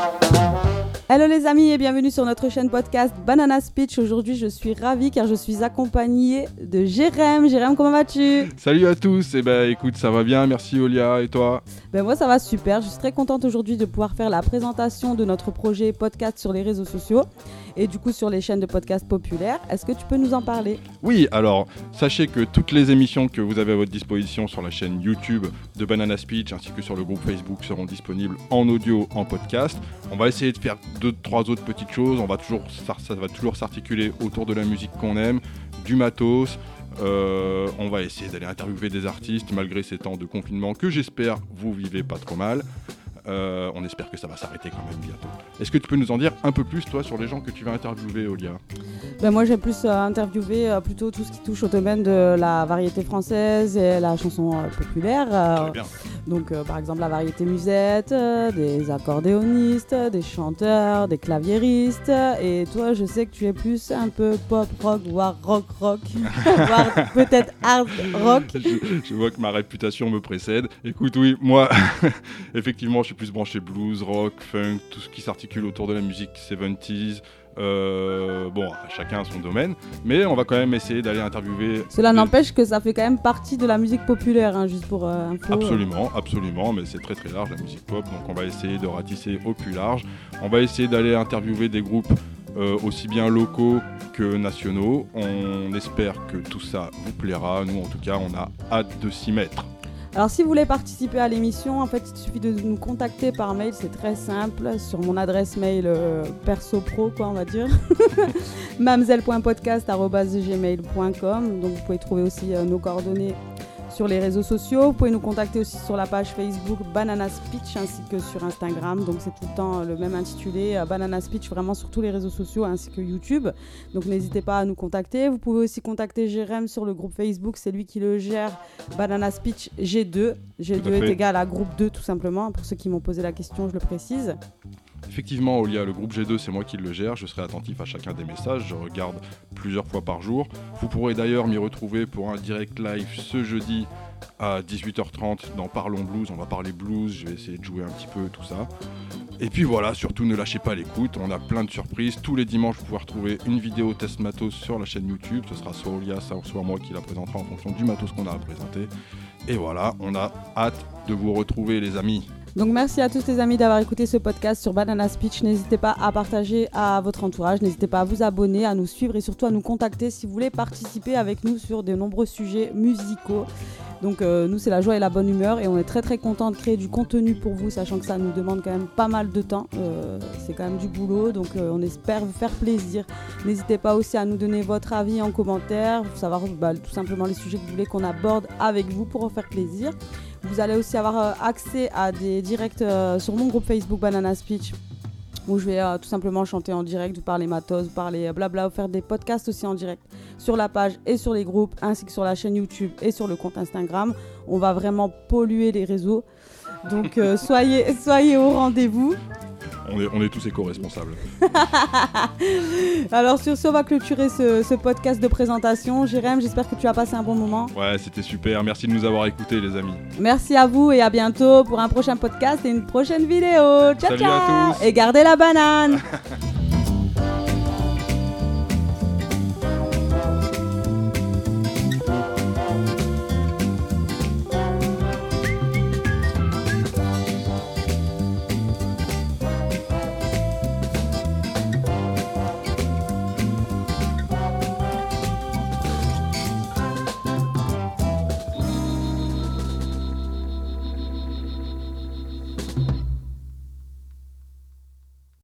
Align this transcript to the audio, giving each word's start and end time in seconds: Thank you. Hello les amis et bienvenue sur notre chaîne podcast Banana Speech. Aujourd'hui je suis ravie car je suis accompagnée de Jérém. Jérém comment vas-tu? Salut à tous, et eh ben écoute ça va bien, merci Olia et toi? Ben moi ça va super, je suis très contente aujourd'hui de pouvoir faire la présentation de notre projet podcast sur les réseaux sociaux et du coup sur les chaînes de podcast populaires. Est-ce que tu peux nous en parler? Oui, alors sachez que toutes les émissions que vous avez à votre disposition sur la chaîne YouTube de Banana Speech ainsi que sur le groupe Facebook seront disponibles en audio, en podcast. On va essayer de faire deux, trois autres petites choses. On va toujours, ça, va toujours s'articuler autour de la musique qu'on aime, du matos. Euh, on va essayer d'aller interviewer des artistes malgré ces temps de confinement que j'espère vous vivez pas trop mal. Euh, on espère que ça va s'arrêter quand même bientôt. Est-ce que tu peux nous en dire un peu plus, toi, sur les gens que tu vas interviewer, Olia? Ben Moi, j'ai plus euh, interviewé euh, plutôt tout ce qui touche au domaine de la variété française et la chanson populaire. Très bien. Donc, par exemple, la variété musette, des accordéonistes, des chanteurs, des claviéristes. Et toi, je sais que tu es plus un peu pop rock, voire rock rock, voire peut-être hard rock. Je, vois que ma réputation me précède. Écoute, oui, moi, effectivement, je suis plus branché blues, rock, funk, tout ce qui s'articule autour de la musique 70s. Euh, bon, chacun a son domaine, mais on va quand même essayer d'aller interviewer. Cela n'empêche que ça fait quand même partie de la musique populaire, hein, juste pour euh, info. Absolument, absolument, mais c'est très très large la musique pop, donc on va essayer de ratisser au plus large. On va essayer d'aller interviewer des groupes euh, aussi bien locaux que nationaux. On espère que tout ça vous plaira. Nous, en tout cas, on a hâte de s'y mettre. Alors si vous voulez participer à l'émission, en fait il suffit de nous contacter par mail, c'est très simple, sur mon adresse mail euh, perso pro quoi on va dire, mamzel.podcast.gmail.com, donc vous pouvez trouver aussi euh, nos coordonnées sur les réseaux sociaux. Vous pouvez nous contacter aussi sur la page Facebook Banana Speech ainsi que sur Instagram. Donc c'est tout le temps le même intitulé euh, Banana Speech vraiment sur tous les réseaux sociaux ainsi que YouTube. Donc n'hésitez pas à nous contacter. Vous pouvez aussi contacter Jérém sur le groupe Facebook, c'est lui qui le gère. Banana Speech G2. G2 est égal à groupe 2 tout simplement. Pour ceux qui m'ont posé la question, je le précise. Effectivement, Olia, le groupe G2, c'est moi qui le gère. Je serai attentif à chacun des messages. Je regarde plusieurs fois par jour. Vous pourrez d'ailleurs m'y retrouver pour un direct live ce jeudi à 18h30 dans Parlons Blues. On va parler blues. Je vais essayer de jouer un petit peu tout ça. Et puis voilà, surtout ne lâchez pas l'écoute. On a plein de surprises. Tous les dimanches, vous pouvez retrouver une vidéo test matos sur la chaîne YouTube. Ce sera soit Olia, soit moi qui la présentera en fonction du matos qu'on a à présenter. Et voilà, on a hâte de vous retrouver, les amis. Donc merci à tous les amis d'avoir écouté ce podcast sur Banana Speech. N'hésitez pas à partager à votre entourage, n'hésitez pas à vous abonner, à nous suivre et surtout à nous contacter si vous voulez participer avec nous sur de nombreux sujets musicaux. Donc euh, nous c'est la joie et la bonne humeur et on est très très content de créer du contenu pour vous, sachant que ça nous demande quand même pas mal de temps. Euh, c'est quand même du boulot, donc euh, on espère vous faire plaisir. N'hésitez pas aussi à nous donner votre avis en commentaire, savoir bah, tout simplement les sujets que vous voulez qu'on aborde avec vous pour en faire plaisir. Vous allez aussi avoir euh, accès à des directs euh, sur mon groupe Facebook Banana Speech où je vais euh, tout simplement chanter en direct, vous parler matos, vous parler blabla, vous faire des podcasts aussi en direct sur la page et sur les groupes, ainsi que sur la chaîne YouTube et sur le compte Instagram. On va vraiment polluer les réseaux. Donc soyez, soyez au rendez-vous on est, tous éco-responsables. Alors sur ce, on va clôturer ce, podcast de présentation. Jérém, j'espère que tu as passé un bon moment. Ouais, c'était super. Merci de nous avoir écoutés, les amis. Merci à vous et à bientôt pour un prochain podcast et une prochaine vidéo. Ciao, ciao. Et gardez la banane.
Thank 0.00 0.34
you. 0.34 0.49
Hello 1.12 1.26
les 1.26 1.44
amis 1.44 1.70
et 1.70 1.76
bienvenue 1.76 2.12
sur 2.12 2.24
notre 2.24 2.48
chaîne 2.52 2.70
podcast 2.70 3.12
Banana 3.26 3.60
Speech. 3.60 3.98
Aujourd'hui 3.98 4.36
je 4.36 4.46
suis 4.46 4.74
ravie 4.74 5.10
car 5.10 5.26
je 5.26 5.34
suis 5.34 5.64
accompagnée 5.64 6.46
de 6.62 6.84
Jérém. 6.84 7.48
Jérém 7.48 7.74
comment 7.74 7.90
vas-tu? 7.90 8.48
Salut 8.56 8.86
à 8.86 8.94
tous, 8.94 9.34
et 9.34 9.38
eh 9.38 9.42
ben 9.42 9.68
écoute 9.68 9.96
ça 9.96 10.12
va 10.12 10.22
bien, 10.22 10.46
merci 10.46 10.78
Olia 10.78 11.20
et 11.20 11.26
toi? 11.26 11.64
Ben 11.92 12.04
moi 12.04 12.14
ça 12.14 12.28
va 12.28 12.38
super, 12.38 12.80
je 12.80 12.86
suis 12.86 12.98
très 13.00 13.10
contente 13.10 13.44
aujourd'hui 13.44 13.76
de 13.76 13.86
pouvoir 13.86 14.14
faire 14.14 14.30
la 14.30 14.40
présentation 14.40 15.16
de 15.16 15.24
notre 15.24 15.50
projet 15.50 15.92
podcast 15.92 16.38
sur 16.38 16.52
les 16.52 16.62
réseaux 16.62 16.84
sociaux 16.84 17.22
et 17.76 17.88
du 17.88 17.98
coup 17.98 18.12
sur 18.12 18.30
les 18.30 18.40
chaînes 18.40 18.60
de 18.60 18.66
podcast 18.66 19.08
populaires. 19.08 19.58
Est-ce 19.68 19.84
que 19.84 19.92
tu 19.92 20.04
peux 20.08 20.16
nous 20.16 20.32
en 20.32 20.42
parler? 20.42 20.78
Oui, 21.02 21.26
alors 21.32 21.66
sachez 21.90 22.28
que 22.28 22.44
toutes 22.44 22.70
les 22.70 22.92
émissions 22.92 23.26
que 23.26 23.40
vous 23.40 23.58
avez 23.58 23.72
à 23.72 23.76
votre 23.76 23.90
disposition 23.90 24.46
sur 24.46 24.62
la 24.62 24.70
chaîne 24.70 25.00
YouTube 25.00 25.46
de 25.76 25.84
Banana 25.84 26.16
Speech 26.16 26.52
ainsi 26.52 26.70
que 26.70 26.82
sur 26.82 26.94
le 26.94 27.02
groupe 27.02 27.20
Facebook 27.26 27.64
seront 27.64 27.84
disponibles 27.84 28.36
en 28.50 28.68
audio, 28.68 29.08
en 29.12 29.24
podcast. 29.24 29.76
On 30.12 30.16
va 30.16 30.28
essayer 30.28 30.52
de 30.52 30.58
faire 30.58 30.76
deux, 31.00 31.12
trois 31.12 31.48
autres 31.50 31.64
petites 31.64 31.90
choses. 31.90 32.20
On 32.20 32.26
va 32.26 32.36
toujours, 32.36 32.62
ça, 32.70 33.14
va 33.14 33.28
toujours 33.28 33.56
s'articuler 33.56 34.12
autour 34.20 34.46
de 34.46 34.54
la 34.54 34.64
musique 34.64 34.90
qu'on 35.00 35.16
aime, 35.16 35.40
du 35.84 35.96
matos. 35.96 36.58
Euh, 37.00 37.68
on 37.78 37.88
va 37.88 38.02
essayer 38.02 38.30
d'aller 38.30 38.46
interviewer 38.46 38.88
des 38.88 39.06
artistes 39.06 39.52
malgré 39.52 39.82
ces 39.82 39.96
temps 39.96 40.16
de 40.16 40.24
confinement 40.24 40.74
que 40.74 40.90
j'espère 40.90 41.36
vous 41.54 41.72
vivez 41.72 42.02
pas 42.02 42.18
trop 42.18 42.36
mal. 42.36 42.62
Euh, 43.26 43.70
on 43.74 43.84
espère 43.84 44.10
que 44.10 44.16
ça 44.16 44.26
va 44.26 44.36
s'arrêter 44.36 44.70
quand 44.70 44.84
même 44.90 45.00
bientôt. 45.00 45.28
Est-ce 45.60 45.70
que 45.70 45.78
tu 45.78 45.86
peux 45.86 45.96
nous 45.96 46.10
en 46.10 46.18
dire 46.18 46.32
un 46.42 46.52
peu 46.52 46.64
plus, 46.64 46.84
toi, 46.84 47.02
sur 47.02 47.18
les 47.18 47.28
gens 47.28 47.40
que 47.40 47.50
tu 47.50 47.64
vas 47.64 47.72
interviewer, 47.72 48.26
Olia? 48.26 48.58
Ben 49.20 49.30
Moi, 49.30 49.44
j'ai 49.44 49.56
plus 49.56 49.84
euh, 49.84 49.90
interviewé 49.90 50.70
euh, 50.70 50.80
plutôt 50.80 51.10
tout 51.10 51.24
ce 51.24 51.32
qui 51.32 51.40
touche 51.40 51.62
au 51.62 51.68
domaine 51.68 52.02
de 52.02 52.36
la 52.38 52.64
variété 52.64 53.02
française 53.02 53.76
et 53.76 54.00
la 54.00 54.16
chanson 54.16 54.52
populaire. 54.76 55.28
Très 55.28 55.70
bien. 55.70 55.84
Donc, 56.26 56.52
par 56.64 56.78
exemple, 56.78 57.00
la 57.00 57.08
variété 57.08 57.44
musette, 57.44 58.14
des 58.54 58.90
accordéonistes, 58.90 59.94
des 60.12 60.22
chanteurs, 60.22 61.08
des 61.08 61.18
claviéristes. 61.18 62.12
Et 62.40 62.64
toi, 62.72 62.92
je 62.92 63.04
sais 63.04 63.26
que 63.26 63.32
tu 63.32 63.46
es 63.46 63.52
plus 63.52 63.90
un 63.90 64.08
peu 64.10 64.36
pop 64.48 64.68
rock, 64.82 65.00
voire 65.06 65.36
rock 65.42 65.64
rock, 65.80 66.00
voire 66.44 66.92
peut-être 67.14 67.52
hard 67.62 67.88
rock. 68.22 68.44
Je, 68.54 69.14
vois 69.14 69.30
que 69.30 69.40
ma 69.40 69.50
réputation 69.50 70.10
me 70.10 70.20
précède. 70.20 70.68
Écoute, 70.84 71.16
oui, 71.16 71.36
moi, 71.40 71.68
effectivement, 72.54 73.02
je 73.02 73.06
suis 73.06 73.14
plus 73.14 73.32
branché 73.32 73.58
blues, 73.58 74.02
rock, 74.02 74.34
funk, 74.38 74.78
tout 74.90 75.00
ce 75.00 75.08
qui 75.08 75.22
s'articule 75.22 75.64
autour 75.64 75.86
de 75.86 75.94
la 75.94 76.00
musique 76.00 76.30
70s. 76.36 77.22
Euh, 77.58 78.48
bon, 78.50 78.68
chacun 78.88 79.20
a 79.20 79.24
son 79.24 79.40
domaine, 79.40 79.74
mais 80.04 80.24
on 80.24 80.34
va 80.34 80.44
quand 80.44 80.56
même 80.56 80.72
essayer 80.74 81.02
d'aller 81.02 81.20
interviewer. 81.20 81.84
Cela 81.88 82.12
n'empêche 82.12 82.52
que 82.52 82.64
ça 82.64 82.80
fait 82.80 82.94
quand 82.94 83.02
même 83.02 83.18
partie 83.18 83.56
de 83.56 83.66
la 83.66 83.78
musique 83.78 84.06
populaire, 84.06 84.56
hein, 84.56 84.66
juste 84.66 84.86
pour 84.86 85.06
euh, 85.06 85.30
info. 85.30 85.52
Absolument, 85.52 86.10
absolument, 86.14 86.72
mais 86.72 86.82
c'est 86.84 87.02
très 87.02 87.14
très 87.14 87.30
large 87.30 87.50
la 87.50 87.56
musique 87.56 87.84
pop, 87.84 88.04
donc 88.04 88.28
on 88.28 88.32
va 88.32 88.44
essayer 88.44 88.78
de 88.78 88.86
ratisser 88.86 89.38
au 89.44 89.52
plus 89.52 89.72
large. 89.72 90.04
On 90.42 90.48
va 90.48 90.60
essayer 90.60 90.88
d'aller 90.88 91.14
interviewer 91.14 91.68
des 91.68 91.82
groupes 91.82 92.12
euh, 92.56 92.76
aussi 92.82 93.08
bien 93.08 93.28
locaux 93.28 93.80
que 94.12 94.36
nationaux. 94.36 95.06
On 95.14 95.72
espère 95.74 96.14
que 96.26 96.36
tout 96.36 96.60
ça 96.60 96.90
vous 97.04 97.12
plaira. 97.12 97.64
Nous, 97.64 97.80
en 97.80 97.86
tout 97.86 97.98
cas, 97.98 98.16
on 98.16 98.34
a 98.36 98.48
hâte 98.72 98.98
de 99.00 99.10
s'y 99.10 99.32
mettre. 99.32 99.64
Alors 100.14 100.28
si 100.28 100.42
vous 100.42 100.48
voulez 100.48 100.66
participer 100.66 101.20
à 101.20 101.28
l'émission, 101.28 101.80
en 101.80 101.86
fait 101.86 102.02
il 102.12 102.18
suffit 102.18 102.40
de 102.40 102.50
nous 102.50 102.76
contacter 102.76 103.30
par 103.30 103.54
mail, 103.54 103.72
c'est 103.72 103.92
très 103.92 104.16
simple, 104.16 104.80
sur 104.80 105.00
mon 105.00 105.16
adresse 105.16 105.56
mail 105.56 105.84
euh, 105.86 106.24
perso 106.44 106.80
pro 106.80 107.10
quoi 107.10 107.28
on 107.28 107.34
va 107.34 107.44
dire, 107.44 107.68
mamzel.podcast.gmail.com, 108.80 111.60
donc 111.60 111.70
vous 111.70 111.82
pouvez 111.86 111.98
trouver 111.98 112.22
aussi 112.22 112.56
euh, 112.56 112.64
nos 112.64 112.80
coordonnées 112.80 113.36
sur 113.90 114.08
les 114.08 114.18
réseaux 114.18 114.42
sociaux. 114.42 114.86
Vous 114.86 114.92
pouvez 114.92 115.10
nous 115.10 115.20
contacter 115.20 115.60
aussi 115.60 115.76
sur 115.78 115.96
la 115.96 116.06
page 116.06 116.28
Facebook 116.28 116.78
Banana 116.94 117.28
Speech 117.28 117.76
ainsi 117.76 118.02
que 118.10 118.18
sur 118.18 118.42
Instagram. 118.44 119.04
Donc 119.04 119.16
c'est 119.18 119.30
tout 119.30 119.48
le 119.50 119.56
temps 119.56 119.82
le 119.82 119.96
même 119.96 120.14
intitulé 120.14 120.76
euh, 120.76 120.84
Banana 120.84 121.20
Speech 121.20 121.48
vraiment 121.50 121.74
sur 121.74 121.90
tous 121.90 122.00
les 122.00 122.10
réseaux 122.10 122.30
sociaux 122.30 122.64
ainsi 122.64 122.90
que 122.90 123.00
YouTube. 123.00 123.48
Donc 123.94 124.06
n'hésitez 124.06 124.42
pas 124.42 124.58
à 124.58 124.64
nous 124.64 124.74
contacter. 124.74 125.28
Vous 125.28 125.38
pouvez 125.38 125.64
aussi 125.64 125.80
contacter 125.80 126.28
Jérém 126.28 126.68
sur 126.68 126.84
le 126.84 126.94
groupe 126.94 127.14
Facebook, 127.14 127.56
c'est 127.56 127.70
lui 127.70 127.84
qui 127.84 128.00
le 128.00 128.18
gère. 128.18 128.52
Banana 128.96 129.30
Speech 129.30 129.70
G2. 129.78 130.34
G2 130.60 130.88
est 130.92 131.08
égal 131.10 131.36
à 131.36 131.46
groupe 131.46 131.68
2 131.78 131.90
tout 131.90 132.02
simplement. 132.02 132.52
Pour 132.52 132.64
ceux 132.64 132.76
qui 132.76 132.88
m'ont 132.88 133.00
posé 133.00 133.22
la 133.22 133.32
question, 133.32 133.68
je 133.68 133.74
le 133.74 133.80
précise. 133.80 134.36
Effectivement, 135.08 135.58
Olia, 135.58 135.84
le 135.84 135.92
groupe 135.92 136.12
G2, 136.12 136.38
c'est 136.38 136.52
moi 136.52 136.64
qui 136.64 136.76
le 136.76 136.92
gère. 136.92 137.16
Je 137.16 137.26
serai 137.26 137.42
attentif 137.42 137.80
à 137.80 137.84
chacun 137.84 138.12
des 138.12 138.24
messages. 138.24 138.66
Je 138.68 138.74
regarde 138.74 139.16
plusieurs 139.54 139.86
fois 139.86 140.02
par 140.02 140.22
jour. 140.22 140.46
Vous 140.80 140.88
pourrez 140.88 141.14
d'ailleurs 141.14 141.46
m'y 141.46 141.56
retrouver 141.56 142.06
pour 142.06 142.30
un 142.30 142.36
direct 142.36 142.78
live 142.78 143.08
ce 143.16 143.42
jeudi 143.42 143.86
à 144.38 144.60
18h30 144.62 145.56
dans 145.56 145.68
Parlons 145.68 146.04
Blues. 146.04 146.30
On 146.30 146.36
va 146.36 146.46
parler 146.46 146.72
blues. 146.72 147.12
Je 147.12 147.26
vais 147.26 147.34
essayer 147.34 147.58
de 147.58 147.64
jouer 147.64 147.82
un 147.82 147.88
petit 147.88 148.06
peu 148.06 148.28
tout 148.28 148.44
ça. 148.44 148.68
Et 149.42 149.48
puis 149.48 149.62
voilà, 149.62 149.94
surtout 149.94 150.26
ne 150.26 150.36
lâchez 150.36 150.58
pas 150.58 150.74
l'écoute. 150.74 151.16
On 151.18 151.30
a 151.30 151.38
plein 151.38 151.64
de 151.64 151.70
surprises. 151.70 152.20
Tous 152.22 152.36
les 152.36 152.44
dimanches, 152.44 152.76
vous 152.76 152.84
pouvez 152.84 152.98
retrouver 152.98 153.38
une 153.46 153.58
vidéo 153.58 153.94
test 153.94 154.20
matos 154.20 154.54
sur 154.54 154.78
la 154.78 154.84
chaîne 154.84 155.08
YouTube. 155.08 155.44
Ce 155.48 155.54
sera 155.54 155.72
soit 155.72 155.92
Olia, 155.92 156.16
soit 156.20 156.62
moi 156.62 156.78
qui 156.78 156.92
la 156.92 157.00
présentera 157.00 157.38
en 157.38 157.44
fonction 157.44 157.70
du 157.70 157.84
matos 157.84 158.12
qu'on 158.12 158.26
a 158.26 158.32
à 158.32 158.38
présenter. 158.38 158.86
Et 159.48 159.56
voilà, 159.56 159.94
on 159.98 160.14
a 160.14 160.30
hâte 160.56 160.84
de 161.08 161.14
vous 161.14 161.32
retrouver, 161.32 161.80
les 161.80 161.96
amis. 161.96 162.28
Donc 162.56 162.68
merci 162.70 163.00
à 163.00 163.08
tous 163.08 163.28
les 163.28 163.38
amis 163.38 163.56
d'avoir 163.56 163.78
écouté 163.78 164.06
ce 164.06 164.16
podcast 164.16 164.60
sur 164.60 164.72
Banana 164.72 165.08
Speech. 165.08 165.44
N'hésitez 165.44 165.78
pas 165.78 165.94
à 166.00 166.10
partager 166.10 166.68
à 166.72 167.00
votre 167.00 167.22
entourage, 167.22 167.62
n'hésitez 167.62 167.86
pas 167.86 168.00
à 168.00 168.04
vous 168.04 168.24
abonner, 168.24 168.66
à 168.66 168.74
nous 168.74 168.86
suivre 168.86 169.14
et 169.14 169.20
surtout 169.20 169.46
à 169.46 169.52
nous 169.52 169.60
contacter 169.60 170.10
si 170.10 170.26
vous 170.26 170.32
voulez 170.32 170.50
participer 170.50 171.14
avec 171.14 171.44
nous 171.44 171.58
sur 171.58 171.84
de 171.84 171.94
nombreux 171.94 172.26
sujets 172.26 172.72
musicaux. 172.74 173.46
Donc 174.02 174.20
euh, 174.20 174.48
nous 174.48 174.58
c'est 174.58 174.70
la 174.70 174.80
joie 174.80 174.96
et 174.96 174.98
la 174.98 175.10
bonne 175.10 175.28
humeur 175.28 175.60
et 175.60 175.68
on 175.68 175.78
est 175.78 175.84
très 175.84 176.02
très 176.02 176.18
content 176.18 176.50
de 176.50 176.56
créer 176.56 176.76
du 176.76 176.88
contenu 176.88 177.34
pour 177.36 177.52
vous, 177.52 177.70
sachant 177.70 177.98
que 178.00 178.06
ça 178.06 178.18
nous 178.18 178.32
demande 178.32 178.62
quand 178.64 178.72
même 178.72 178.88
pas 178.88 179.06
mal 179.06 179.30
de 179.30 179.42
temps. 179.42 179.68
Euh, 179.76 180.18
c'est 180.44 180.54
quand 180.54 180.64
même 180.64 180.78
du 180.78 180.88
boulot, 180.88 181.30
donc 181.30 181.54
euh, 181.56 181.70
on 181.72 181.80
espère 181.82 182.24
vous 182.24 182.32
faire 182.32 182.50
plaisir. 182.50 183.04
N'hésitez 183.46 183.78
pas 183.78 183.94
aussi 183.94 184.16
à 184.16 184.24
nous 184.24 184.36
donner 184.36 184.62
votre 184.62 184.92
avis 184.92 185.22
en 185.22 185.30
commentaire, 185.30 186.02
savoir 186.16 186.40
bah, 186.58 186.74
tout 186.74 186.90
simplement 186.90 187.26
les 187.26 187.34
sujets 187.34 187.58
que 187.58 187.62
vous 187.62 187.70
voulez 187.72 187.86
qu'on 187.86 188.02
aborde 188.02 188.48
avec 188.58 188.88
vous 188.88 189.04
pour 189.04 189.22
en 189.22 189.28
faire 189.28 189.48
plaisir. 189.48 189.92
Vous 190.42 190.60
allez 190.60 190.76
aussi 190.76 190.96
avoir 190.96 191.18
euh, 191.18 191.32
accès 191.42 191.90
à 191.94 192.12
des 192.12 192.40
directs 192.42 192.80
euh, 192.82 193.18
sur 193.18 193.34
mon 193.34 193.48
groupe 193.48 193.64
Facebook 193.64 194.00
Banana 194.00 194.34
Speech 194.34 194.72
où 195.48 195.58
je 195.58 195.66
vais 195.66 195.80
euh, 195.80 195.98
tout 195.98 196.08
simplement 196.08 196.44
chanter 196.44 196.72
en 196.72 196.82
direct, 196.82 197.16
vous 197.16 197.22
parler 197.22 197.46
matos, 197.46 197.84
vous 197.84 197.90
parler 197.90 198.32
blabla, 198.32 198.68
vous 198.68 198.74
faire 198.74 198.88
des 198.88 199.00
podcasts 199.02 199.48
aussi 199.48 199.66
en 199.66 199.74
direct 199.74 200.02
sur 200.38 200.56
la 200.56 200.68
page 200.68 200.92
et 201.06 201.16
sur 201.16 201.34
les 201.34 201.44
groupes, 201.44 201.74
ainsi 201.82 202.04
que 202.04 202.12
sur 202.12 202.24
la 202.24 202.34
chaîne 202.34 202.56
YouTube 202.56 202.92
et 203.02 203.10
sur 203.10 203.26
le 203.26 203.36
compte 203.36 203.58
Instagram. 203.58 204.14
On 204.46 204.58
va 204.58 204.72
vraiment 204.72 205.12
polluer 205.28 205.72
les 205.72 205.84
réseaux. 205.84 206.24
Donc 206.90 207.18
soyez, 207.36 207.94
soyez 207.94 208.36
au 208.36 208.50
rendez-vous 208.50 209.14
on 209.92 210.22
est, 210.22 210.28
tous 210.28 210.46
éco-responsables. 210.46 211.14
Alors 213.12 213.38
sur 213.38 213.56
ce, 213.56 213.68
on 213.68 213.72
va 213.72 213.82
clôturer 213.82 214.28
ce, 214.28 214.74
podcast 214.74 215.20
de 215.20 215.28
présentation. 215.28 216.06
Jérém, 216.06 216.40
j'espère 216.40 216.68
que 216.68 216.74
tu 216.74 216.86
as 216.86 216.94
passé 216.94 217.14
un 217.14 217.22
bon 217.22 217.34
moment. 217.34 217.66
Ouais, 217.76 217.96
c'était 217.98 218.22
super. 218.22 218.62
Merci 218.62 218.86
de 218.86 218.92
nous 218.92 219.04
avoir 219.04 219.26
écoutés, 219.26 219.60
les 219.60 219.76
amis. 219.76 219.94
Merci 220.18 220.56
à 220.56 220.66
vous 220.66 220.92
et 220.92 221.00
à 221.00 221.10
bientôt 221.10 221.64
pour 221.64 221.80
un 221.80 221.88
prochain 221.88 222.16
podcast 222.16 222.64
et 222.64 222.70
une 222.70 222.86
prochaine 222.86 223.26
vidéo. 223.26 223.94
Ciao, 223.98 224.16
ciao. 224.16 224.74
Et 224.82 224.92
gardez 224.92 225.22
la 225.22 225.36
banane. 225.36 226.00